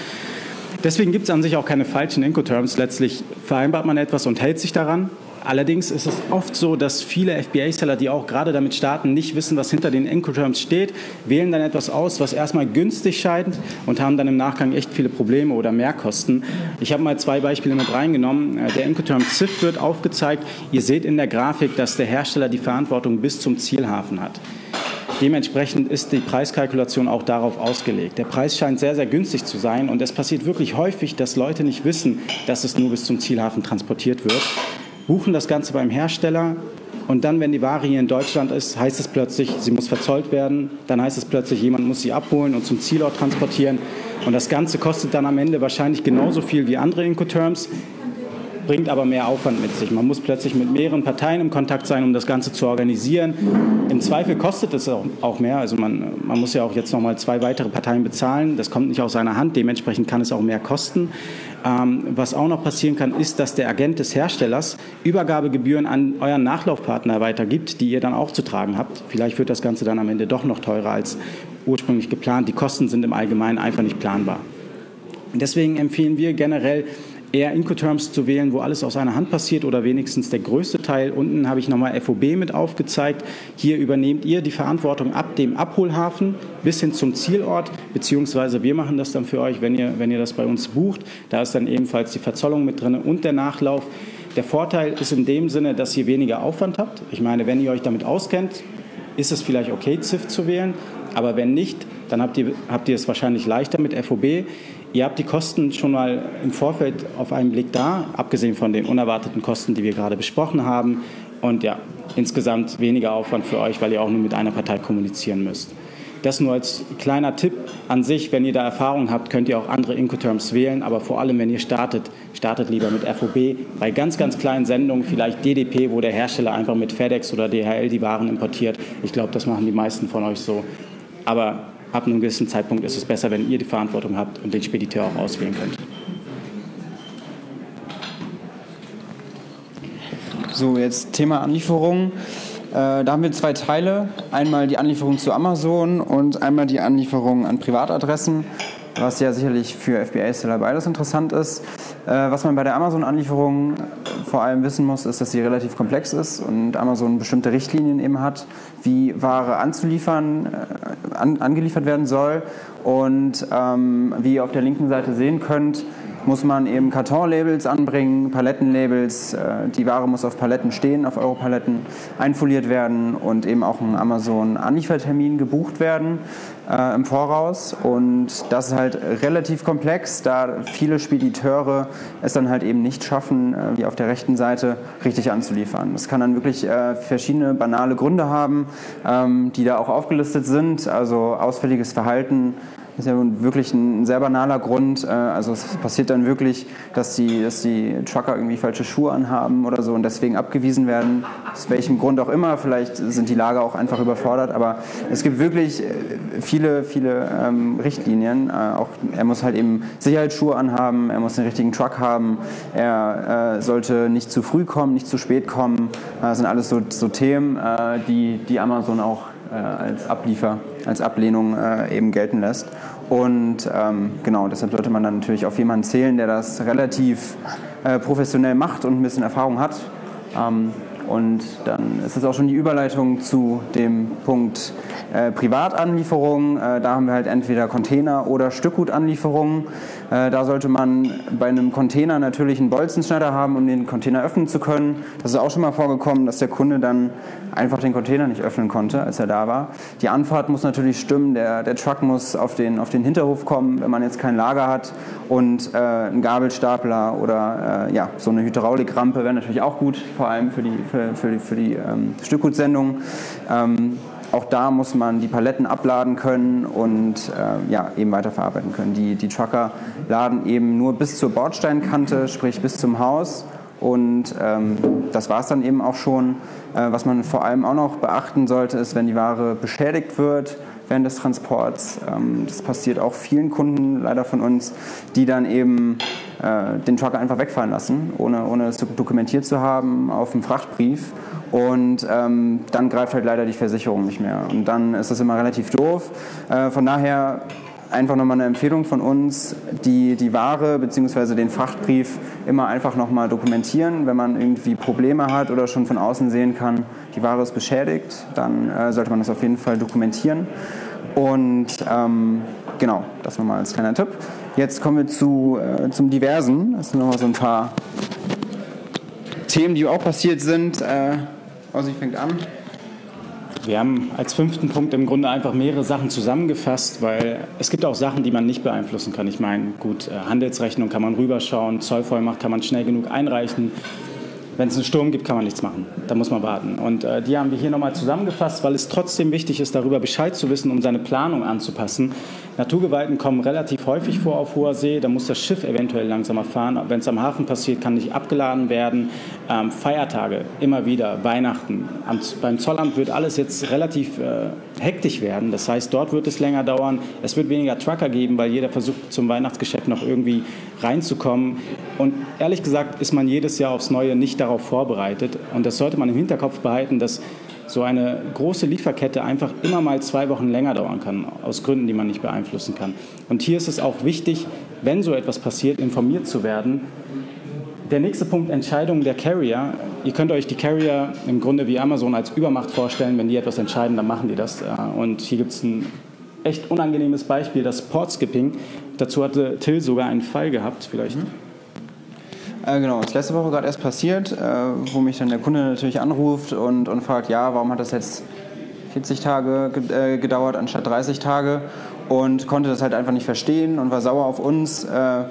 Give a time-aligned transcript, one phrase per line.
[0.84, 2.78] Deswegen gibt es an sich auch keine falschen Incoterms.
[2.78, 5.10] Letztlich vereinbart man etwas und hält sich daran.
[5.46, 9.58] Allerdings ist es oft so, dass viele FBA-Seller, die auch gerade damit starten, nicht wissen,
[9.58, 10.94] was hinter den Incoterms steht,
[11.26, 15.10] wählen dann etwas aus, was erstmal günstig scheint und haben dann im Nachgang echt viele
[15.10, 16.44] Probleme oder Mehrkosten.
[16.80, 18.58] Ich habe mal zwei Beispiele mit reingenommen.
[18.58, 20.46] Äh, der Incoterm ZIF wird aufgezeigt.
[20.72, 24.40] Ihr seht in der Grafik, dass der Hersteller die Verantwortung bis zum Zielhafen hat.
[25.24, 28.20] Dementsprechend ist die Preiskalkulation auch darauf ausgelegt.
[28.20, 31.64] Der Preis scheint sehr, sehr günstig zu sein und es passiert wirklich häufig, dass Leute
[31.64, 34.42] nicht wissen, dass es nur bis zum Zielhafen transportiert wird
[35.08, 36.56] buchen das Ganze beim Hersteller
[37.08, 40.32] und dann, wenn die Ware hier in Deutschland ist, heißt es plötzlich, sie muss verzollt
[40.32, 40.72] werden.
[40.88, 43.78] Dann heißt es plötzlich, jemand muss sie abholen und zum Zielort transportieren.
[44.26, 47.68] Und das Ganze kostet dann am Ende wahrscheinlich genauso viel wie andere Incoterms,
[48.68, 49.92] bringt aber mehr Aufwand mit sich.
[49.92, 53.34] Man muss plötzlich mit mehreren Parteien im Kontakt sein, um das Ganze zu organisieren.
[53.90, 55.58] Im Zweifel kostet es auch mehr.
[55.58, 58.58] Also man, man muss ja auch jetzt nochmal zwei weitere Parteien bezahlen.
[58.58, 59.56] Das kommt nicht aus seiner Hand.
[59.56, 61.10] Dementsprechend kann es auch mehr kosten.
[61.66, 66.44] Ähm, was auch noch passieren kann, ist, dass der Agent des Herstellers Übergabegebühren an euren
[66.44, 69.04] Nachlaufpartner weitergibt, die ihr dann auch zu tragen habt.
[69.08, 71.18] Vielleicht wird das Ganze dann am Ende doch noch teurer als
[71.66, 72.48] ursprünglich geplant.
[72.48, 74.40] Die Kosten sind im Allgemeinen einfach nicht planbar.
[75.34, 76.86] Deswegen empfehlen wir generell,
[77.34, 81.10] eher Incoterms zu wählen, wo alles aus einer Hand passiert oder wenigstens der größte Teil.
[81.12, 83.26] Unten habe ich nochmal FOB mit aufgezeigt.
[83.56, 88.98] Hier übernehmt ihr die Verantwortung ab dem Abholhafen bis hin zum Zielort, beziehungsweise wir machen
[88.98, 91.02] das dann für euch, wenn ihr, wenn ihr das bei uns bucht.
[91.30, 93.88] Da ist dann ebenfalls die Verzollung mit drin und der Nachlauf.
[94.36, 97.02] Der Vorteil ist in dem Sinne, dass ihr weniger Aufwand habt.
[97.12, 98.64] Ich meine, wenn ihr euch damit auskennt,
[99.18, 100.76] ist es vielleicht okay, ZIF zu wählen.
[101.16, 104.46] Aber wenn nicht, dann habt ihr, habt ihr es wahrscheinlich leichter mit FOB.
[104.94, 108.86] Ihr habt die Kosten schon mal im Vorfeld auf einen Blick da, abgesehen von den
[108.86, 111.02] unerwarteten Kosten, die wir gerade besprochen haben.
[111.42, 111.80] Und ja,
[112.16, 115.72] insgesamt weniger Aufwand für euch, weil ihr auch nur mit einer Partei kommunizieren müsst.
[116.22, 117.54] Das nur als kleiner Tipp
[117.88, 118.32] an sich.
[118.32, 120.84] Wenn ihr da Erfahrung habt, könnt ihr auch andere Incoterms wählen.
[120.84, 123.58] Aber vor allem, wenn ihr startet, startet lieber mit FOB.
[123.80, 127.90] Bei ganz, ganz kleinen Sendungen vielleicht DDP, wo der Hersteller einfach mit FedEx oder DHL
[127.90, 128.78] die Waren importiert.
[129.02, 130.64] Ich glaube, das machen die meisten von euch so.
[131.26, 134.62] Aber ab einem gewissen Zeitpunkt ist es besser, wenn ihr die Verantwortung habt und den
[134.62, 135.78] Spediteur auch auswählen könnt.
[140.52, 142.12] So, jetzt Thema Anlieferung.
[142.72, 144.10] Äh, da haben wir zwei Teile.
[144.32, 148.46] Einmal die Anlieferung zu Amazon und einmal die Anlieferung an Privatadressen,
[149.00, 151.64] was ja sicherlich für FBA-Seller beides interessant ist.
[152.06, 153.76] Äh, was man bei der Amazon-Anlieferung
[154.34, 158.20] vor allem wissen muss, ist, dass sie relativ komplex ist und Amazon bestimmte Richtlinien eben
[158.20, 158.48] hat,
[158.82, 162.42] wie Ware anzuliefern, äh, an, angeliefert werden soll.
[162.84, 165.86] Und ähm, wie ihr auf der linken Seite sehen könnt,
[166.26, 169.36] muss man eben Kartonlabels anbringen, Palettenlabels.
[169.36, 171.86] Äh, die Ware muss auf Paletten stehen, auf Europaletten
[172.18, 176.18] einfoliert werden und eben auch ein Amazon-Anliefertermin gebucht werden
[176.70, 177.74] äh, im Voraus.
[177.74, 181.88] Und das ist halt relativ komplex, da viele Spediteure
[182.22, 185.94] es dann halt eben nicht schaffen, äh, wie auf der rechten Seite richtig anzuliefern.
[185.94, 188.68] Das kann dann wirklich äh, verschiedene banale Gründe haben,
[189.06, 190.88] ähm, die da auch aufgelistet sind.
[190.88, 192.56] Also ausfälliges Verhalten,
[192.98, 195.04] ist ja wirklich ein sehr banaler Grund.
[195.04, 199.66] Äh, also es passiert dann wirklich, dass die, dass die Trucker irgendwie falsche Schuhe anhaben
[199.66, 201.26] oder so und deswegen abgewiesen werden.
[201.52, 202.58] Aus welchem Grund auch immer.
[202.58, 204.52] Vielleicht sind die Lager auch einfach überfordert.
[204.52, 204.78] Aber
[205.12, 208.50] es gibt wirklich äh, viele, viele ähm, Richtlinien.
[208.50, 212.38] Äh, auch, er muss halt eben Sicherheitsschuhe anhaben, er muss den richtigen Truck haben,
[212.74, 215.90] er äh, sollte nicht zu früh kommen, nicht zu spät kommen.
[216.22, 221.00] Das sind alles so, so Themen, äh, die, die Amazon auch äh, als Abliefer, als
[221.00, 222.68] Ablehnung äh, eben gelten lässt.
[223.10, 227.36] Und ähm, genau, deshalb sollte man dann natürlich auf jemanden zählen, der das relativ
[227.84, 229.76] äh, professionell macht und ein bisschen Erfahrung hat.
[230.36, 230.72] Ähm,
[231.08, 234.74] und dann ist es auch schon die Überleitung zu dem Punkt
[235.14, 236.58] äh, Privatanlieferungen.
[236.58, 239.68] Äh, da haben wir halt entweder Container oder Stückgutanlieferungen.
[240.10, 244.48] Äh, da sollte man bei einem Container natürlich einen Bolzenschneider haben, um den Container öffnen
[244.48, 245.04] zu können.
[245.22, 247.12] Das ist auch schon mal vorgekommen, dass der Kunde dann
[247.56, 249.70] einfach den Container nicht öffnen konnte, als er da war.
[250.02, 253.82] Die Anfahrt muss natürlich stimmen, der, der Truck muss auf den, auf den Hinterhof kommen,
[253.82, 254.94] wenn man jetzt kein Lager hat.
[255.30, 260.28] Und äh, ein Gabelstapler oder äh, ja, so eine Hydraulikrampe wäre natürlich auch gut, vor
[260.28, 263.02] allem für die, für, für die, für die ähm, Stückgutsendung.
[263.50, 263.98] Ähm,
[264.32, 268.94] auch da muss man die Paletten abladen können und äh, ja, eben weiterverarbeiten können.
[268.94, 269.72] Die, die Trucker
[270.08, 273.46] laden eben nur bis zur Bordsteinkante, sprich bis zum Haus.
[273.80, 274.78] Und ähm,
[275.12, 276.36] das war es dann eben auch schon.
[276.76, 280.58] Äh, was man vor allem auch noch beachten sollte, ist, wenn die Ware beschädigt wird
[280.88, 282.00] während des Transports.
[282.08, 284.74] Ähm, das passiert auch vielen Kunden leider von uns,
[285.16, 285.98] die dann eben
[286.42, 291.12] äh, den Trucker einfach wegfahren lassen, ohne, ohne es dokumentiert zu haben auf dem Frachtbrief.
[291.52, 294.48] Und ähm, dann greift halt leider die Versicherung nicht mehr.
[294.50, 296.10] Und dann ist das immer relativ doof.
[296.50, 297.42] Äh, von daher
[297.94, 301.36] einfach nochmal eine Empfehlung von uns, die, die Ware bzw.
[301.36, 304.06] den Frachtbrief immer einfach nochmal dokumentieren.
[304.06, 306.86] Wenn man irgendwie Probleme hat oder schon von außen sehen kann,
[307.16, 310.48] die Ware ist beschädigt, dann äh, sollte man das auf jeden Fall dokumentieren.
[311.16, 312.42] Und ähm,
[312.80, 314.10] genau, das nochmal als kleiner Tipp.
[314.56, 316.74] Jetzt kommen wir zu, äh, zum Diversen.
[316.78, 317.74] Das sind nochmal so ein paar
[319.48, 320.82] Themen, die auch passiert sind.
[320.82, 321.18] Äh,
[321.74, 322.32] Ossi fängt an.
[323.66, 327.96] Wir haben als fünften Punkt im Grunde einfach mehrere Sachen zusammengefasst, weil es gibt auch
[327.96, 329.26] Sachen, die man nicht beeinflussen kann.
[329.28, 333.72] Ich meine, gut, äh, Handelsrechnung kann man rüberschauen, Zollvollmacht kann man schnell genug einreichen.
[334.58, 335.86] Wenn es einen Sturm gibt, kann man nichts machen.
[336.08, 336.78] Da muss man warten.
[336.78, 340.36] Und äh, die haben wir hier nochmal zusammengefasst, weil es trotzdem wichtig ist, darüber Bescheid
[340.36, 342.12] zu wissen, um seine Planung anzupassen.
[342.58, 345.00] Naturgewalten kommen relativ häufig vor auf hoher See.
[345.00, 346.80] Da muss das Schiff eventuell langsamer fahren.
[346.88, 349.10] Wenn es am Hafen passiert, kann nicht abgeladen werden.
[349.50, 351.90] Ähm, Feiertage immer wieder, Weihnachten.
[352.06, 355.52] Am, beim Zollamt wird alles jetzt relativ äh, hektisch werden.
[355.52, 357.00] Das heißt, dort wird es länger dauern.
[357.24, 360.44] Es wird weniger Trucker geben, weil jeder versucht zum Weihnachtsgeschäft noch irgendwie
[360.82, 361.58] reinzukommen.
[361.98, 365.40] Und ehrlich gesagt ist man jedes Jahr aufs Neue nicht darauf vorbereitet.
[365.56, 367.20] Und das sollte man im Hinterkopf behalten, dass
[367.68, 371.94] so eine große Lieferkette einfach immer mal zwei Wochen länger dauern kann, aus Gründen, die
[371.94, 372.94] man nicht beeinflussen kann.
[373.30, 374.46] Und hier ist es auch wichtig,
[374.82, 376.82] wenn so etwas passiert, informiert zu werden.
[377.92, 379.74] Der nächste Punkt, Entscheidungen der Carrier.
[380.04, 383.18] Ihr könnt euch die Carrier im Grunde wie Amazon als Übermacht vorstellen.
[383.18, 384.64] Wenn die etwas entscheiden, dann machen die das.
[384.98, 385.86] Und hier gibt es ein
[386.44, 388.54] echt unangenehmes Beispiel, das Portskipping.
[388.98, 391.18] Dazu hatte Till sogar einen Fall gehabt, vielleicht.
[391.18, 391.43] Mhm.
[392.66, 394.38] Äh, genau, das ist letzte Woche gerade erst passiert, äh,
[394.94, 398.24] wo mich dann der Kunde natürlich anruft und, und fragt, ja, warum hat das jetzt
[398.94, 401.62] 40 Tage äh, gedauert anstatt 30 Tage
[402.14, 404.84] und konnte das halt einfach nicht verstehen und war sauer auf uns.
[404.84, 405.24] Äh,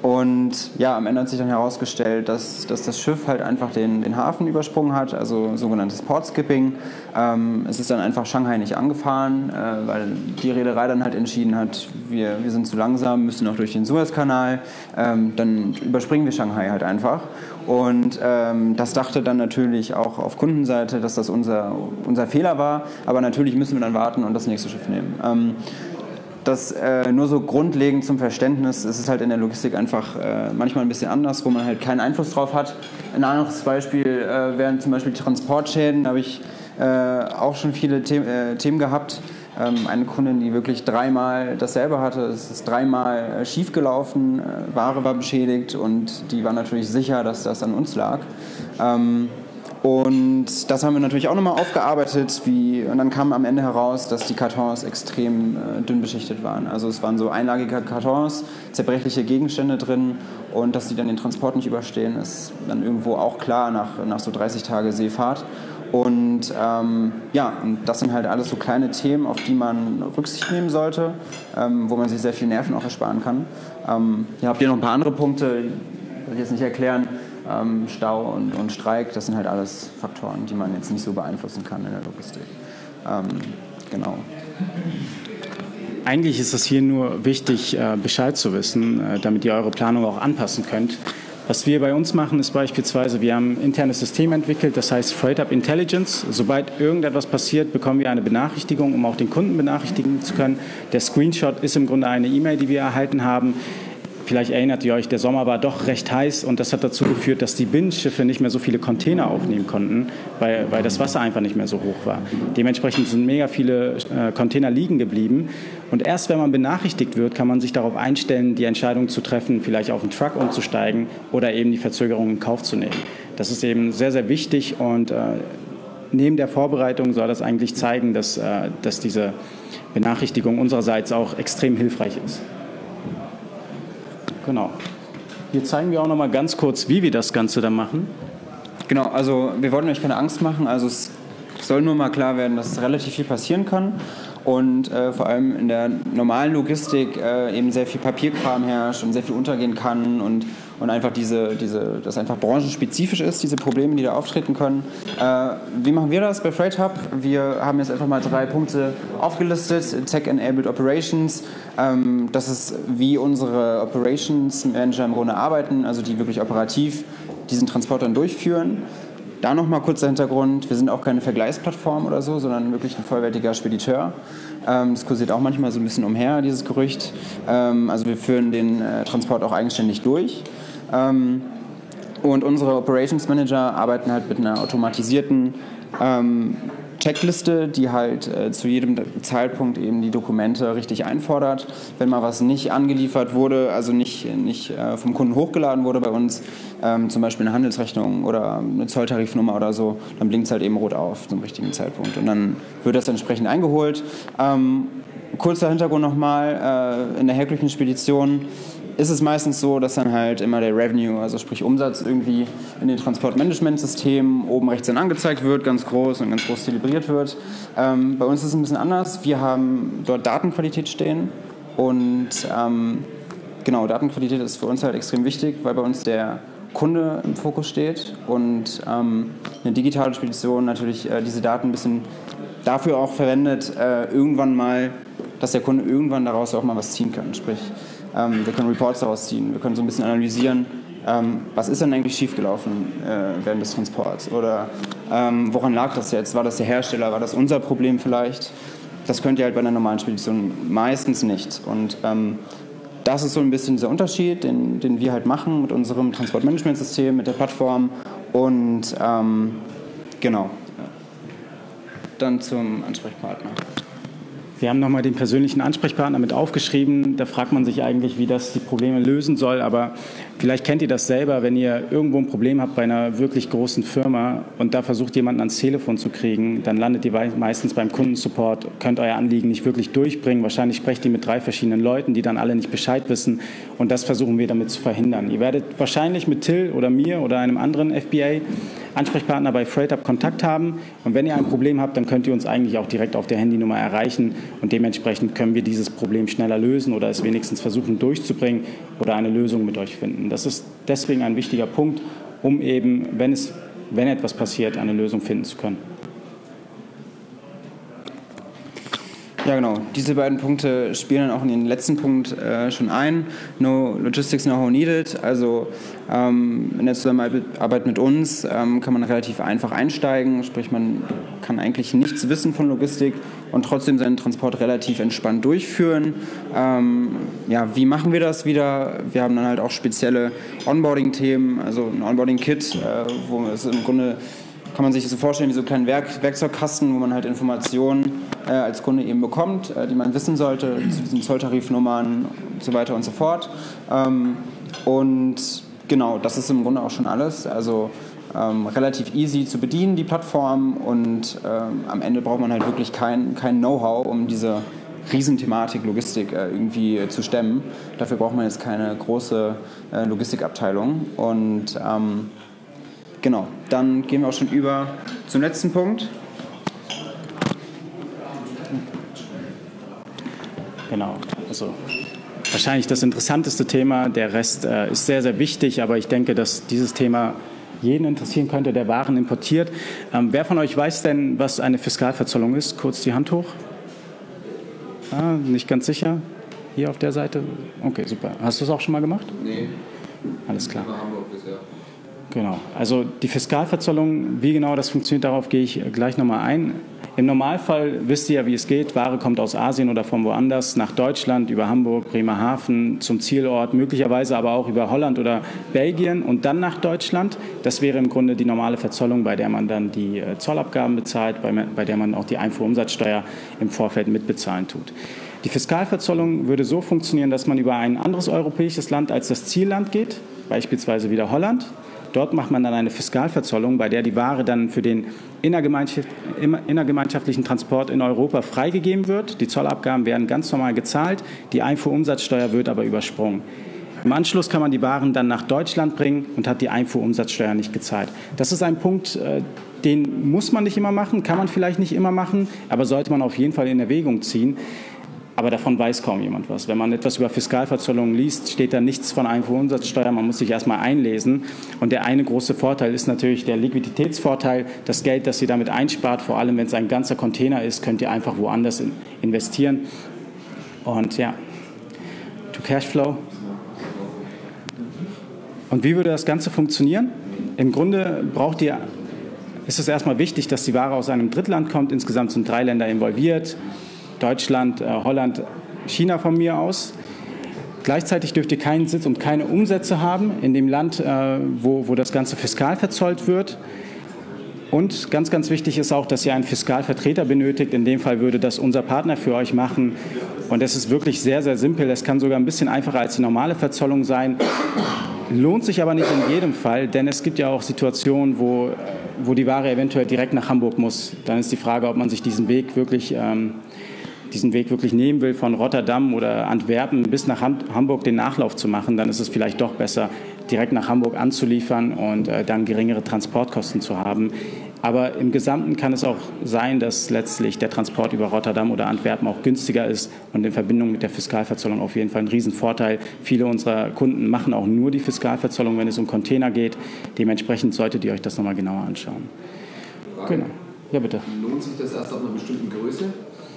[0.00, 4.00] und ja, am Ende hat sich dann herausgestellt, dass, dass das Schiff halt einfach den,
[4.00, 6.72] den Hafen übersprungen hat, also sogenanntes Portskipping.
[7.14, 11.54] Ähm, es ist dann einfach Shanghai nicht angefahren, äh, weil die Reederei dann halt entschieden
[11.54, 14.60] hat, wir, wir sind zu langsam, müssen noch durch den Suezkanal.
[14.96, 17.20] Ähm, dann überspringen wir Shanghai halt einfach.
[17.66, 22.84] Und ähm, das dachte dann natürlich auch auf Kundenseite, dass das unser, unser Fehler war.
[23.04, 25.16] Aber natürlich müssen wir dann warten und das nächste Schiff nehmen.
[26.44, 30.52] Das äh, nur so grundlegend zum Verständnis, es ist halt in der Logistik einfach äh,
[30.54, 32.74] manchmal ein bisschen anders, wo man halt keinen Einfluss drauf hat.
[33.14, 36.40] Ein anderes Beispiel äh, wären zum Beispiel Transportschäden, da habe ich
[36.78, 39.20] äh, auch schon viele The äh, Themen gehabt.
[39.60, 44.40] Ähm, eine Kundin, die wirklich dreimal dasselbe hatte, es ist dreimal äh, schiefgelaufen,
[44.72, 48.20] Ware war beschädigt und die war natürlich sicher, dass das an uns lag.
[48.80, 49.28] Ähm,
[49.82, 52.42] und das haben wir natürlich auch nochmal aufgearbeitet.
[52.44, 56.66] Wie, und dann kam am Ende heraus, dass die Kartons extrem äh, dünn beschichtet waren.
[56.66, 60.18] Also es waren so einlagige Kartons, zerbrechliche Gegenstände drin
[60.52, 64.20] und dass die dann den Transport nicht überstehen, ist dann irgendwo auch klar nach, nach
[64.20, 65.46] so 30 Tage Seefahrt.
[65.92, 70.52] Und ähm, ja, und das sind halt alles so kleine Themen, auf die man Rücksicht
[70.52, 71.14] nehmen sollte,
[71.56, 73.46] ähm, wo man sich sehr viel Nerven auch ersparen kann.
[73.88, 77.08] Ähm, hier habt ihr noch ein paar andere Punkte, will ich jetzt nicht erklären
[77.48, 81.12] ähm, Stau und, und, Streik, das sind halt alles Faktoren, die man jetzt nicht so
[81.12, 82.42] beeinflussen kann in der Logistik.
[83.06, 83.28] Ähm,
[83.90, 84.18] genau.
[86.04, 90.04] Eigentlich ist es hier nur wichtig, äh, Bescheid zu wissen, äh, damit ihr eure Planung
[90.04, 90.96] auch anpassen könnt.
[91.50, 95.12] Was wir bei uns machen, ist beispielsweise, wir haben ein internes System entwickelt, das heißt
[95.12, 96.24] Freight Up Intelligence.
[96.30, 100.60] Sobald irgendetwas passiert, bekommen wir eine Benachrichtigung, um auch den Kunden benachrichtigen zu können.
[100.92, 103.54] Der Screenshot ist im Grunde eine E-Mail, die wir erhalten haben.
[104.30, 107.42] Vielleicht erinnert ihr euch, der Sommer war doch recht heiß und das hat dazu geführt,
[107.42, 110.06] dass die Binnenschiffe nicht mehr so viele Container aufnehmen konnten,
[110.38, 112.22] weil, weil das Wasser einfach nicht mehr so hoch war.
[112.56, 115.48] Dementsprechend sind mega viele äh, Container liegen geblieben.
[115.90, 119.62] Und erst wenn man benachrichtigt wird, kann man sich darauf einstellen, die Entscheidung zu treffen,
[119.62, 122.94] vielleicht auf den Truck umzusteigen oder eben die Verzögerung in Kauf zu nehmen.
[123.34, 125.16] Das ist eben sehr, sehr wichtig und äh,
[126.12, 129.32] neben der Vorbereitung soll das eigentlich zeigen, dass, äh, dass diese
[129.92, 132.40] Benachrichtigung unsererseits auch extrem hilfreich ist.
[134.50, 134.70] Genau.
[135.52, 138.08] Hier zeigen wir auch noch mal ganz kurz, wie wir das Ganze dann machen.
[138.88, 140.66] Genau, also wir wollten euch keine Angst machen.
[140.66, 141.12] Also es
[141.60, 144.00] soll nur mal klar werden, dass relativ viel passieren kann
[144.44, 149.12] und äh, vor allem in der normalen Logistik äh, eben sehr viel Papierkram herrscht und
[149.12, 150.46] sehr viel untergehen kann und,
[150.80, 154.82] und einfach diese, diese, das einfach branchenspezifisch ist, diese Probleme, die da auftreten können.
[155.20, 155.50] Äh,
[155.82, 156.92] wie machen wir das bei Freight Hub?
[157.20, 160.06] Wir haben jetzt einfach mal drei Punkte aufgelistet.
[160.06, 161.44] Tech-Enabled Operations,
[161.78, 167.04] ähm, das ist wie unsere Operations Manager im Grunde arbeiten, also die wirklich operativ
[167.50, 168.82] diesen Transport durchführen.
[169.40, 173.54] Da nochmal kurzer Hintergrund, wir sind auch keine Vergleichsplattform oder so, sondern wirklich ein vollwertiger
[173.54, 174.12] Spediteur.
[174.66, 177.14] Ähm, das kursiert auch manchmal so ein bisschen umher, dieses Gerücht.
[177.48, 180.44] Ähm, also wir führen den äh, Transport auch eigenständig durch.
[180.92, 181.42] Ähm,
[182.22, 185.54] und unsere Operations Manager arbeiten halt mit einer automatisierten
[187.00, 191.66] Checkliste, die halt äh, zu jedem Zeitpunkt eben die Dokumente richtig einfordert.
[191.98, 196.10] Wenn mal was nicht angeliefert wurde, also nicht, nicht äh, vom Kunden hochgeladen wurde bei
[196.10, 196.42] uns,
[196.82, 200.76] ähm, zum Beispiel eine Handelsrechnung oder eine Zolltarifnummer oder so, dann blinkt es halt eben
[200.76, 202.16] rot auf zum richtigen Zeitpunkt.
[202.18, 204.04] Und dann wird das entsprechend eingeholt.
[204.38, 204.88] Ähm,
[205.38, 208.42] kurzer Hintergrund nochmal, äh, in der herkömmlichen Spedition
[209.00, 212.46] ist es meistens so, dass dann halt immer der Revenue, also sprich Umsatz, irgendwie
[212.82, 217.38] in den Transportmanagementsystemen oben rechts dann angezeigt wird, ganz groß und ganz groß zelebriert wird.
[217.78, 219.24] Ähm, bei uns ist es ein bisschen anders.
[219.24, 221.30] Wir haben dort Datenqualität stehen
[221.78, 223.04] und ähm,
[223.64, 226.40] genau, Datenqualität ist für uns halt extrem wichtig, weil bei uns der
[226.74, 229.30] Kunde im Fokus steht und ähm,
[229.64, 232.02] eine digitale Spedition natürlich äh, diese Daten ein bisschen
[232.66, 234.90] dafür auch verwendet, äh, irgendwann mal,
[235.40, 237.32] dass der Kunde irgendwann daraus auch mal was ziehen kann.
[237.32, 237.58] Sprich,
[238.16, 240.66] ähm, wir können Reports daraus ziehen, wir können so ein bisschen analysieren,
[241.06, 244.68] ähm, was ist denn eigentlich schiefgelaufen äh, während des Transports oder
[245.10, 246.34] ähm, woran lag das jetzt?
[246.34, 247.10] War das der Hersteller?
[247.10, 248.52] War das unser Problem vielleicht?
[249.06, 251.62] Das könnt ihr halt bei einer normalen Spedition meistens nicht.
[251.64, 252.38] Und ähm,
[253.04, 257.16] das ist so ein bisschen dieser Unterschied, den, den wir halt machen mit unserem Transportmanagementsystem,
[257.16, 257.90] mit der Plattform
[258.32, 259.56] und ähm,
[260.20, 260.50] genau.
[262.18, 263.50] Dann zum Ansprechpartner.
[264.60, 267.16] Wir haben nochmal den persönlichen Ansprechpartner mit aufgeschrieben.
[267.16, 269.62] Da fragt man sich eigentlich, wie das die Probleme lösen soll.
[269.62, 269.94] Aber
[270.40, 273.82] vielleicht kennt ihr das selber, wenn ihr irgendwo ein Problem habt bei einer wirklich großen
[273.82, 278.66] Firma und da versucht jemanden ans Telefon zu kriegen, dann landet ihr meistens beim Kundensupport,
[278.80, 280.42] könnt euer Anliegen nicht wirklich durchbringen.
[280.42, 283.40] Wahrscheinlich sprecht ihr mit drei verschiedenen Leuten, die dann alle nicht Bescheid wissen.
[283.76, 285.30] Und das versuchen wir damit zu verhindern.
[285.30, 288.40] Ihr werdet wahrscheinlich mit Till oder mir oder einem anderen FBA
[288.94, 290.80] Ansprechpartner bei FreightUp Kontakt haben.
[291.04, 293.38] Und wenn ihr ein Problem habt, dann könnt ihr uns eigentlich auch direkt auf der
[293.38, 294.34] Handynummer erreichen.
[294.60, 298.64] Und dementsprechend können wir dieses Problem schneller lösen oder es wenigstens versuchen durchzubringen
[298.98, 300.28] oder eine Lösung mit euch finden.
[300.30, 302.00] Das ist deswegen ein wichtiger Punkt,
[302.42, 303.52] um eben, wenn, es,
[303.90, 305.78] wenn etwas passiert, eine Lösung finden zu können.
[309.46, 309.78] Ja, genau.
[309.96, 313.26] Diese beiden Punkte spielen dann auch in den letzten Punkt äh, schon ein.
[313.58, 315.24] No Logistics Know-how needed.
[315.24, 315.68] Also
[316.12, 320.42] in der Zusammenarbeit mit uns ähm, kann man relativ einfach einsteigen.
[320.42, 321.04] Sprich, man
[321.40, 323.14] kann eigentlich nichts wissen von Logistik
[323.52, 326.14] und trotzdem seinen Transport relativ entspannt durchführen.
[326.52, 327.10] Ähm,
[327.46, 328.98] ja, wie machen wir das wieder?
[329.12, 330.32] Wir haben dann halt auch spezielle
[330.66, 332.78] Onboarding-Themen, also ein Onboarding-Kit, äh,
[333.28, 334.16] wo es im Grunde
[334.74, 338.22] kann man sich so vorstellen wie so einen kleinen Werk Werkzeugkasten, wo man halt Informationen
[338.48, 342.72] äh, als Kunde eben bekommt, äh, die man wissen sollte zu diesen Zolltarifnummern und so
[342.72, 343.50] weiter und so fort.
[343.90, 344.36] Ähm,
[344.84, 347.46] und genau, das ist im Grunde auch schon alles.
[347.46, 347.90] Also
[348.34, 350.78] ähm, relativ easy zu bedienen, die Plattform.
[350.78, 354.62] Und ähm, am Ende braucht man halt wirklich kein, kein Know-how, um diese
[355.12, 357.62] Riesenthematik Logistik äh, irgendwie zu stemmen.
[357.98, 359.54] Dafür braucht man jetzt keine große
[359.92, 361.06] äh, Logistikabteilung.
[361.18, 362.30] Und ähm,
[363.22, 364.86] Genau, dann gehen wir auch schon über
[365.26, 366.08] zum letzten Punkt.
[370.88, 371.74] Genau, also
[372.52, 374.08] wahrscheinlich das interessanteste Thema.
[374.08, 377.34] Der Rest äh, ist sehr, sehr wichtig, aber ich denke, dass dieses Thema
[377.82, 379.70] jeden interessieren könnte, der Waren importiert.
[380.12, 382.76] Ähm, wer von euch weiß denn, was eine Fiskalverzollung ist?
[382.76, 383.46] Kurz die Hand hoch.
[385.10, 386.18] Ah, nicht ganz sicher.
[386.76, 387.42] Hier auf der Seite.
[387.82, 388.32] Okay, super.
[388.40, 389.26] Hast du es auch schon mal gemacht?
[389.42, 389.68] Nee.
[390.46, 390.84] Alles klar.
[392.32, 392.58] Genau.
[392.78, 396.74] Also die Fiskalverzollung, wie genau das funktioniert, darauf gehe ich gleich nochmal ein.
[397.16, 398.94] Im Normalfall wisst ihr ja, wie es geht.
[398.94, 404.36] Ware kommt aus Asien oder von woanders nach Deutschland, über Hamburg, Bremerhaven zum Zielort, möglicherweise
[404.36, 407.36] aber auch über Holland oder Belgien und dann nach Deutschland.
[407.64, 411.36] Das wäre im Grunde die normale Verzollung, bei der man dann die äh, Zollabgaben bezahlt,
[411.74, 413.24] bei der man auch die Einfuhrumsatzsteuer
[413.60, 414.92] im Vorfeld mitbezahlen tut.
[415.42, 419.90] Die Fiskalverzollung würde so funktionieren, dass man über ein anderes europäisches Land als das Zielland
[419.90, 421.66] geht, beispielsweise wieder Holland.
[422.12, 425.06] Dort macht man dann eine Fiskalverzollung, bei der die Ware dann für den
[425.42, 429.40] innergemeinschaftlichen Transport in Europa freigegeben wird.
[429.40, 433.42] Die Zollabgaben werden ganz normal gezahlt, die Einfuhrumsatzsteuer wird aber übersprungen.
[434.04, 437.72] Im Anschluss kann man die Waren dann nach Deutschland bringen und hat die Einfuhrumsatzsteuer nicht
[437.72, 438.08] gezahlt.
[438.36, 439.42] Das ist ein Punkt, äh,
[439.84, 443.22] den muss man nicht immer machen, kann man vielleicht nicht immer machen, aber sollte man
[443.22, 444.56] auf jeden Fall in Erwägung ziehen.
[445.40, 446.68] Aber davon weiß kaum jemand was.
[446.68, 450.12] Wenn man etwas über Fiskalverzollungen liest, steht da nichts von Einfuhrumsatzsteuer.
[450.12, 451.44] Man muss sich erstmal einlesen.
[451.80, 454.66] Und der eine große Vorteil ist natürlich der Liquiditätsvorteil.
[454.84, 458.02] Das Geld, das Sie damit einspart, vor allem wenn es ein ganzer Container ist, könnt
[458.02, 458.82] ihr einfach woanders
[459.22, 459.86] investieren.
[460.84, 461.32] Und ja,
[462.52, 463.16] to Cashflow.
[465.70, 467.12] Und wie würde das Ganze funktionieren?
[467.56, 468.76] Im Grunde braucht ihr,
[469.66, 471.92] ist es erstmal wichtig, dass die Ware aus einem Drittland kommt.
[471.92, 473.56] Insgesamt sind drei Länder involviert.
[474.20, 475.42] Deutschland, äh, Holland,
[475.86, 476.94] China von mir aus.
[477.82, 481.94] Gleichzeitig dürft ihr keinen Sitz und keine Umsätze haben in dem Land, äh, wo, wo
[481.94, 483.58] das Ganze fiskal verzollt wird.
[484.70, 487.74] Und ganz, ganz wichtig ist auch, dass ihr einen Fiskalvertreter benötigt.
[487.74, 489.96] In dem Fall würde das unser Partner für euch machen.
[490.48, 491.90] Und es ist wirklich sehr, sehr simpel.
[491.90, 494.36] Es kann sogar ein bisschen einfacher als die normale Verzollung sein.
[495.30, 498.70] Lohnt sich aber nicht in jedem Fall, denn es gibt ja auch Situationen, wo,
[499.22, 501.12] wo die Ware eventuell direkt nach Hamburg muss.
[501.24, 503.54] Dann ist die Frage, ob man sich diesen Weg wirklich ähm,
[504.32, 508.68] diesen Weg wirklich nehmen will, von Rotterdam oder Antwerpen bis nach Hamburg den Nachlauf zu
[508.68, 510.10] machen, dann ist es vielleicht doch besser,
[510.50, 514.32] direkt nach Hamburg anzuliefern und äh, dann geringere Transportkosten zu haben.
[514.82, 519.28] Aber im Gesamten kann es auch sein, dass letztlich der Transport über Rotterdam oder Antwerpen
[519.28, 522.98] auch günstiger ist und in Verbindung mit der Fiskalverzollung auf jeden Fall ein Riesenvorteil.
[523.22, 526.78] Viele unserer Kunden machen auch nur die Fiskalverzollung, wenn es um Container geht.
[527.18, 529.28] Dementsprechend solltet ihr euch das nochmal genauer anschauen.
[530.26, 530.46] Genau.
[530.92, 531.20] Ja, bitte.
[531.42, 533.04] Lohnt sich das erst ab einer bestimmten Größe,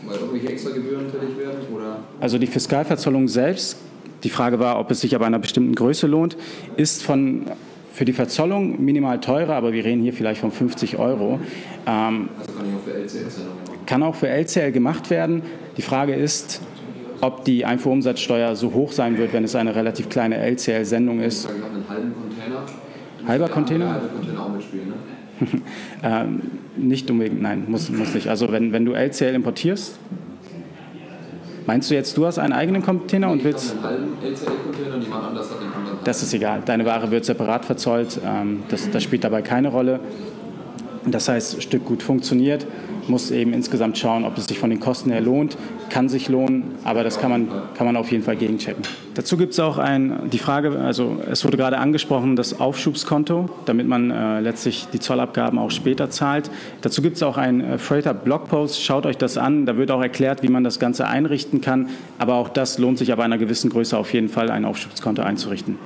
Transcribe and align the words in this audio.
weil 0.08 0.18
irgendwelche 0.18 0.50
extra 0.50 0.72
Gebühren 0.72 1.10
fällig 1.10 1.38
werden? 1.38 1.60
Oder? 1.74 2.00
Also 2.20 2.38
die 2.38 2.48
Fiskalverzollung 2.48 3.28
selbst 3.28 3.78
die 4.24 4.30
Frage 4.30 4.60
war, 4.60 4.80
ob 4.80 4.90
es 4.92 5.02
sich 5.02 5.16
aber 5.16 5.26
einer 5.26 5.40
bestimmten 5.40 5.76
Größe 5.76 6.08
lohnt, 6.08 6.38
ist 6.78 7.04
von 7.04 7.46
für 7.94 8.06
die 8.06 8.14
Verzollung 8.14 8.84
minimal 8.84 9.20
teurer, 9.20 9.54
aber 9.54 9.72
wir 9.72 9.86
reden 9.86 10.02
hier 10.02 10.14
vielleicht 10.14 10.42
von 10.42 10.52
50 10.52 10.98
Euro. 10.98 11.40
Ähm, 11.86 12.30
also 12.40 12.54
kann 12.54 12.66
ich 12.68 12.76
auch 12.76 12.84
für 12.84 12.94
LCL-Sendungen 12.94 13.64
machen? 13.68 13.86
Kann 13.86 14.04
auch 14.04 14.16
für 14.16 14.30
LCL 14.30 14.72
gemacht 14.72 15.10
werden. 15.12 15.44
Die 15.78 15.84
Frage 15.84 16.16
ist, 16.16 16.62
ob 17.22 17.46
die 17.46 17.66
Einfuhrumsatzsteuer 17.66 18.56
so 18.56 18.74
hoch 18.74 18.92
sein 18.92 19.18
wird, 19.18 19.32
wenn 19.34 19.44
es 19.44 19.56
eine 19.56 19.76
relativ 19.76 20.10
kleine 20.10 20.38
LCL-Sendung 20.38 21.20
ist. 21.20 21.48
Einen 21.48 21.88
halben 21.88 22.14
Container? 22.16 22.66
Halber 23.28 23.48
Container? 23.50 23.94
Halbe 23.94 24.08
Container 24.08 24.44
auch 24.44 24.50
mitspielen, 24.50 24.88
ne? 24.88 24.93
ähm, 26.04 26.42
nicht 26.76 27.10
unbedingt, 27.10 27.42
nein, 27.42 27.66
muss, 27.68 27.90
muss 27.90 28.14
nicht. 28.14 28.28
Also 28.28 28.52
wenn, 28.52 28.72
wenn 28.72 28.86
du 28.86 28.94
LCL 28.94 29.36
importierst, 29.36 30.00
Meinst 31.66 31.90
du 31.90 31.96
jetzt, 31.96 32.18
du 32.18 32.26
hast 32.26 32.40
einen 32.40 32.54
eigenen 32.54 32.82
Container 32.82 33.30
und 33.32 33.44
willst. 33.44 33.74
LCL-Container 33.74 34.96
und 34.96 35.06
den 35.06 35.14
anderen. 35.14 35.48
Das 36.04 36.22
ist 36.22 36.34
egal. 36.34 36.62
Deine 36.66 36.86
Ware 36.86 37.10
wird 37.12 37.24
separat 37.24 37.64
verzollt. 37.66 38.20
Ähm, 38.26 38.64
das, 38.68 38.90
das 38.92 39.04
spielt 39.04 39.24
dabei 39.24 39.42
keine 39.42 39.70
Rolle. 39.70 40.00
Das 41.06 41.30
heißt, 41.30 41.62
Stück 41.62 41.86
gut 41.86 42.04
funktioniert, 42.04 42.66
muss 43.10 43.32
eben 43.32 43.54
insgesamt 43.54 43.98
schauen, 43.98 44.26
ob 44.26 44.38
es 44.38 44.48
sich 44.48 44.60
von 44.60 44.70
den 44.70 44.80
Kosten 44.80 45.12
her 45.12 45.22
lohnt. 45.22 45.58
Kann 45.90 46.10
sich 46.10 46.30
lohnen, 46.30 46.76
aber 46.84 47.04
das 47.04 47.20
kann 47.20 47.30
man, 47.30 47.48
kann 47.76 47.86
man 47.86 47.96
auf 47.96 48.12
jeden 48.12 48.24
Fall 48.24 48.36
gegenchecken. 48.36 48.84
Dazu 49.14 49.38
gibt 49.38 49.54
es 49.54 49.60
auch 49.60 49.78
ein, 49.78 50.30
die 50.32 50.40
Frage, 50.40 50.80
also 50.80 51.18
es 51.30 51.46
wurde 51.46 51.58
gerade 51.58 51.78
angesprochen, 51.78 52.36
das 52.36 52.60
Aufschubskonto, 52.60 53.50
damit 53.66 53.88
man 53.88 54.10
äh, 54.10 54.40
letztlich 54.40 54.88
die 54.92 55.00
Zollabgaben 55.00 55.60
auch 55.60 55.70
später 55.70 56.10
zahlt. 56.10 56.50
Dazu 56.82 57.02
gibt 57.02 57.18
es 57.18 57.24
auch 57.24 57.38
einen 57.38 57.62
äh, 57.62 57.78
Freighter 57.78 58.14
Blogpost, 58.14 58.82
schaut 58.82 59.06
euch 59.06 59.18
das 59.18 59.38
an, 59.38 59.66
da 59.66 59.78
wird 59.78 59.92
auch 59.92 60.02
erklärt, 60.02 60.42
wie 60.42 60.48
man 60.48 60.64
das 60.64 60.80
Ganze 60.80 61.08
einrichten 61.08 61.62
kann, 61.62 61.90
aber 62.18 62.36
auch 62.36 62.50
das 62.50 62.80
lohnt 62.80 62.98
sich 62.98 63.12
aber 63.12 63.24
einer 63.24 63.38
gewissen 63.38 63.70
Größe 63.70 63.98
auf 63.98 64.14
jeden 64.14 64.30
Fall, 64.30 64.50
ein 64.50 64.66
Aufschubskonto 64.66 65.22
einzurichten. 65.22 65.78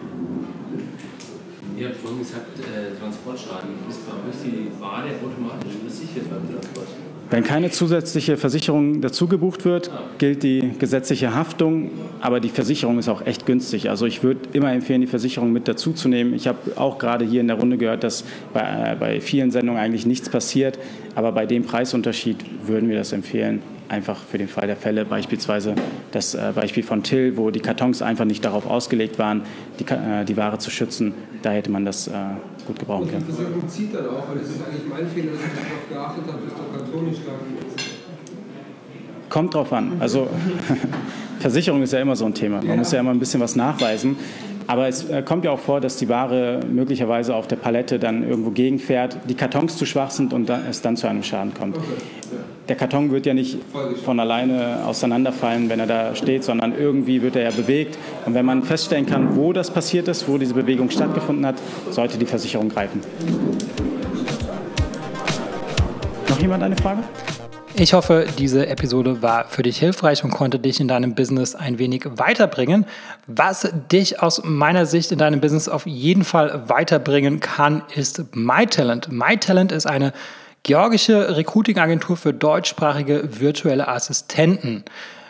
Ihr 1.77 1.89
habt 1.89 1.97
vorhin 1.97 2.19
gesagt, 2.19 2.56
äh, 2.77 2.99
Transportschaden. 2.99 3.69
Ist 3.89 3.99
euch 4.07 4.51
die 4.51 4.81
Ware 4.81 5.09
automatisch 5.23 5.73
versichert 5.83 6.29
beim 6.29 6.49
Transport? 6.51 6.87
Wenn 7.29 7.43
keine 7.43 7.69
zusätzliche 7.71 8.37
Versicherung 8.37 9.01
dazu 9.01 9.27
gebucht 9.27 9.65
wird, 9.65 9.91
gilt 10.17 10.43
die 10.43 10.71
gesetzliche 10.79 11.35
Haftung, 11.35 11.91
aber 12.21 12.39
die 12.39 12.47
Versicherung 12.47 12.99
ist 12.99 13.09
auch 13.09 13.25
echt 13.25 13.45
günstig. 13.45 13.89
Also 13.89 14.05
ich 14.05 14.23
würde 14.23 14.41
immer 14.53 14.71
empfehlen, 14.71 15.01
die 15.01 15.07
Versicherung 15.07 15.51
mit 15.51 15.67
dazu 15.67 15.91
zu 15.91 16.07
nehmen. 16.07 16.33
Ich 16.33 16.47
habe 16.47 16.57
auch 16.77 16.97
gerade 16.97 17.25
hier 17.25 17.41
in 17.41 17.47
der 17.47 17.57
Runde 17.57 17.77
gehört, 17.77 18.05
dass 18.05 18.23
bei, 18.53 18.61
äh, 18.61 18.95
bei 18.97 19.19
vielen 19.19 19.51
Sendungen 19.51 19.81
eigentlich 19.81 20.05
nichts 20.05 20.29
passiert, 20.29 20.79
aber 21.15 21.33
bei 21.33 21.45
dem 21.45 21.63
Preisunterschied 21.63 22.37
würden 22.65 22.87
wir 22.87 22.95
das 22.97 23.11
empfehlen 23.11 23.61
einfach 23.89 24.23
für 24.23 24.37
den 24.37 24.47
Fall 24.47 24.67
der 24.67 24.75
Fälle, 24.75 25.05
beispielsweise 25.05 25.75
das 26.11 26.35
äh, 26.35 26.51
Beispiel 26.53 26.83
von 26.83 27.03
Till, 27.03 27.37
wo 27.37 27.51
die 27.51 27.59
Kartons 27.59 28.01
einfach 28.01 28.25
nicht 28.25 28.43
darauf 28.43 28.69
ausgelegt 28.69 29.19
waren, 29.19 29.43
die, 29.79 29.85
äh, 29.85 30.25
die 30.25 30.37
Ware 30.37 30.57
zu 30.57 30.69
schützen, 30.69 31.13
da 31.41 31.51
hätte 31.51 31.71
man 31.71 31.85
das 31.85 32.07
äh, 32.07 32.11
gut 32.65 32.79
gebrauchen 32.79 33.07
können. 33.09 33.23
Und 33.23 33.27
die 33.27 33.33
Versicherung 33.33 33.67
zieht 33.69 33.95
dann 33.95 34.07
auch, 34.07 34.29
weil 34.29 34.39
das 34.39 34.49
ist 34.49 34.61
eigentlich 34.65 34.83
mein 34.89 35.07
Fehler, 35.07 35.31
dass 35.31 35.41
ich 35.41 35.91
darauf 35.91 36.15
geachtet 36.15 36.33
habe, 36.33 36.43
bis 36.43 36.53
der 36.53 36.79
Karton 36.79 37.05
nicht 37.05 37.21
da 37.25 37.31
Kommt 39.29 39.53
drauf 39.53 39.73
an. 39.73 39.93
Also 39.99 40.27
Versicherung 41.39 41.81
ist 41.83 41.93
ja 41.93 41.99
immer 41.99 42.15
so 42.15 42.25
ein 42.25 42.33
Thema. 42.33 42.57
Man 42.57 42.67
ja. 42.67 42.75
muss 42.75 42.91
ja 42.91 42.99
immer 42.99 43.11
ein 43.11 43.19
bisschen 43.19 43.41
was 43.41 43.55
nachweisen. 43.55 44.15
Aber 44.67 44.87
es 44.87 45.09
äh, 45.09 45.21
kommt 45.21 45.45
ja 45.45 45.51
auch 45.51 45.59
vor, 45.59 45.79
dass 45.79 45.97
die 45.97 46.09
Ware 46.09 46.59
möglicherweise 46.69 47.33
auf 47.35 47.47
der 47.47 47.55
Palette 47.55 47.99
dann 47.99 48.27
irgendwo 48.27 48.51
gegenfährt, 48.51 49.17
die 49.29 49.35
Kartons 49.35 49.77
zu 49.77 49.85
schwach 49.85 50.11
sind 50.11 50.33
und 50.33 50.49
es 50.49 50.81
dann 50.81 50.97
zu 50.97 51.07
einem 51.07 51.23
Schaden 51.23 51.53
kommt. 51.53 51.77
Der 52.67 52.75
Karton 52.75 53.11
wird 53.11 53.25
ja 53.25 53.33
nicht 53.33 53.57
von 54.03 54.19
alleine 54.19 54.85
auseinanderfallen, 54.85 55.69
wenn 55.69 55.79
er 55.79 55.87
da 55.87 56.15
steht, 56.15 56.43
sondern 56.43 56.77
irgendwie 56.77 57.21
wird 57.21 57.37
er 57.37 57.43
ja 57.43 57.51
bewegt. 57.51 57.97
Und 58.25 58.33
wenn 58.33 58.45
man 58.45 58.63
feststellen 58.63 59.05
kann, 59.05 59.37
wo 59.37 59.53
das 59.53 59.71
passiert 59.71 60.09
ist, 60.09 60.27
wo 60.27 60.37
diese 60.37 60.53
Bewegung 60.53 60.89
stattgefunden 60.89 61.45
hat, 61.45 61.55
sollte 61.91 62.17
die 62.17 62.25
Versicherung 62.25 62.67
greifen. 62.67 62.99
Noch 66.27 66.39
jemand 66.39 66.63
eine 66.63 66.75
Frage? 66.75 67.03
Ich 67.79 67.93
hoffe, 67.93 68.25
diese 68.37 68.67
Episode 68.67 69.21
war 69.21 69.45
für 69.45 69.61
dich 69.61 69.77
hilfreich 69.77 70.23
und 70.23 70.31
konnte 70.31 70.59
dich 70.59 70.79
in 70.79 70.87
deinem 70.87 71.15
Business 71.15 71.55
ein 71.55 71.77
wenig 71.77 72.03
weiterbringen. 72.15 72.85
Was 73.27 73.71
dich 73.91 74.21
aus 74.21 74.41
meiner 74.43 74.85
Sicht 74.85 75.11
in 75.11 75.19
deinem 75.19 75.39
Business 75.39 75.69
auf 75.69 75.85
jeden 75.85 76.23
Fall 76.23 76.63
weiterbringen 76.67 77.39
kann, 77.39 77.83
ist 77.95 78.35
MyTalent. 78.35 79.11
MyTalent 79.11 79.71
ist 79.71 79.85
eine 79.85 80.11
georgische 80.67 81.37
Recruiting-Agentur 81.37 82.17
für 82.17 82.33
deutschsprachige 82.33 83.39
virtuelle 83.39 83.87
Assistenten. 83.87 84.83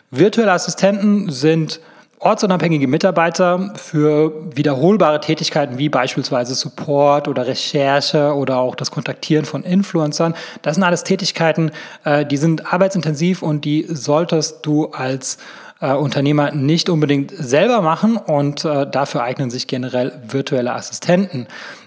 Virtuelle 0.10 0.52
Assistenten 0.52 1.30
sind 1.30 1.80
ortsunabhängige 2.20 2.88
Mitarbeiter 2.88 3.72
für 3.76 4.34
wiederholbare 4.56 5.22
Tätigkeiten 5.22 5.78
wie 5.78 5.90
beispielsweise 5.90 6.56
Support 6.56 7.28
oder 7.28 7.46
Recherche 7.46 8.34
oder 8.34 8.58
auch 8.58 8.74
das 8.74 8.90
Kontaktieren 8.90 9.46
von 9.46 9.64
Influencern. 9.64 10.34
Das 10.64 10.74
sind 10.74 10.84
alles 10.84 11.04
Tätigkeiten, 11.04 11.72
äh, 12.04 12.26
die 12.26 12.38
sind 12.38 12.74
arbeitsintensiv 12.74 13.44
und 13.44 13.64
die 13.64 13.86
solltest 13.88 14.66
du 14.66 14.88
als 14.88 15.38
äh, 15.80 15.94
Unternehmer 15.94 16.52
nicht 16.52 16.90
unbedingt 16.90 17.32
selber 17.32 17.82
machen 17.84 18.18
und 18.18 18.66
äh, 18.66 18.90
dafür 18.90 19.22
eignen 19.22 19.52
sich 19.52 19.68
generell 19.68 20.20
virtuelle 20.28 20.74
Assistenten. 20.74 21.46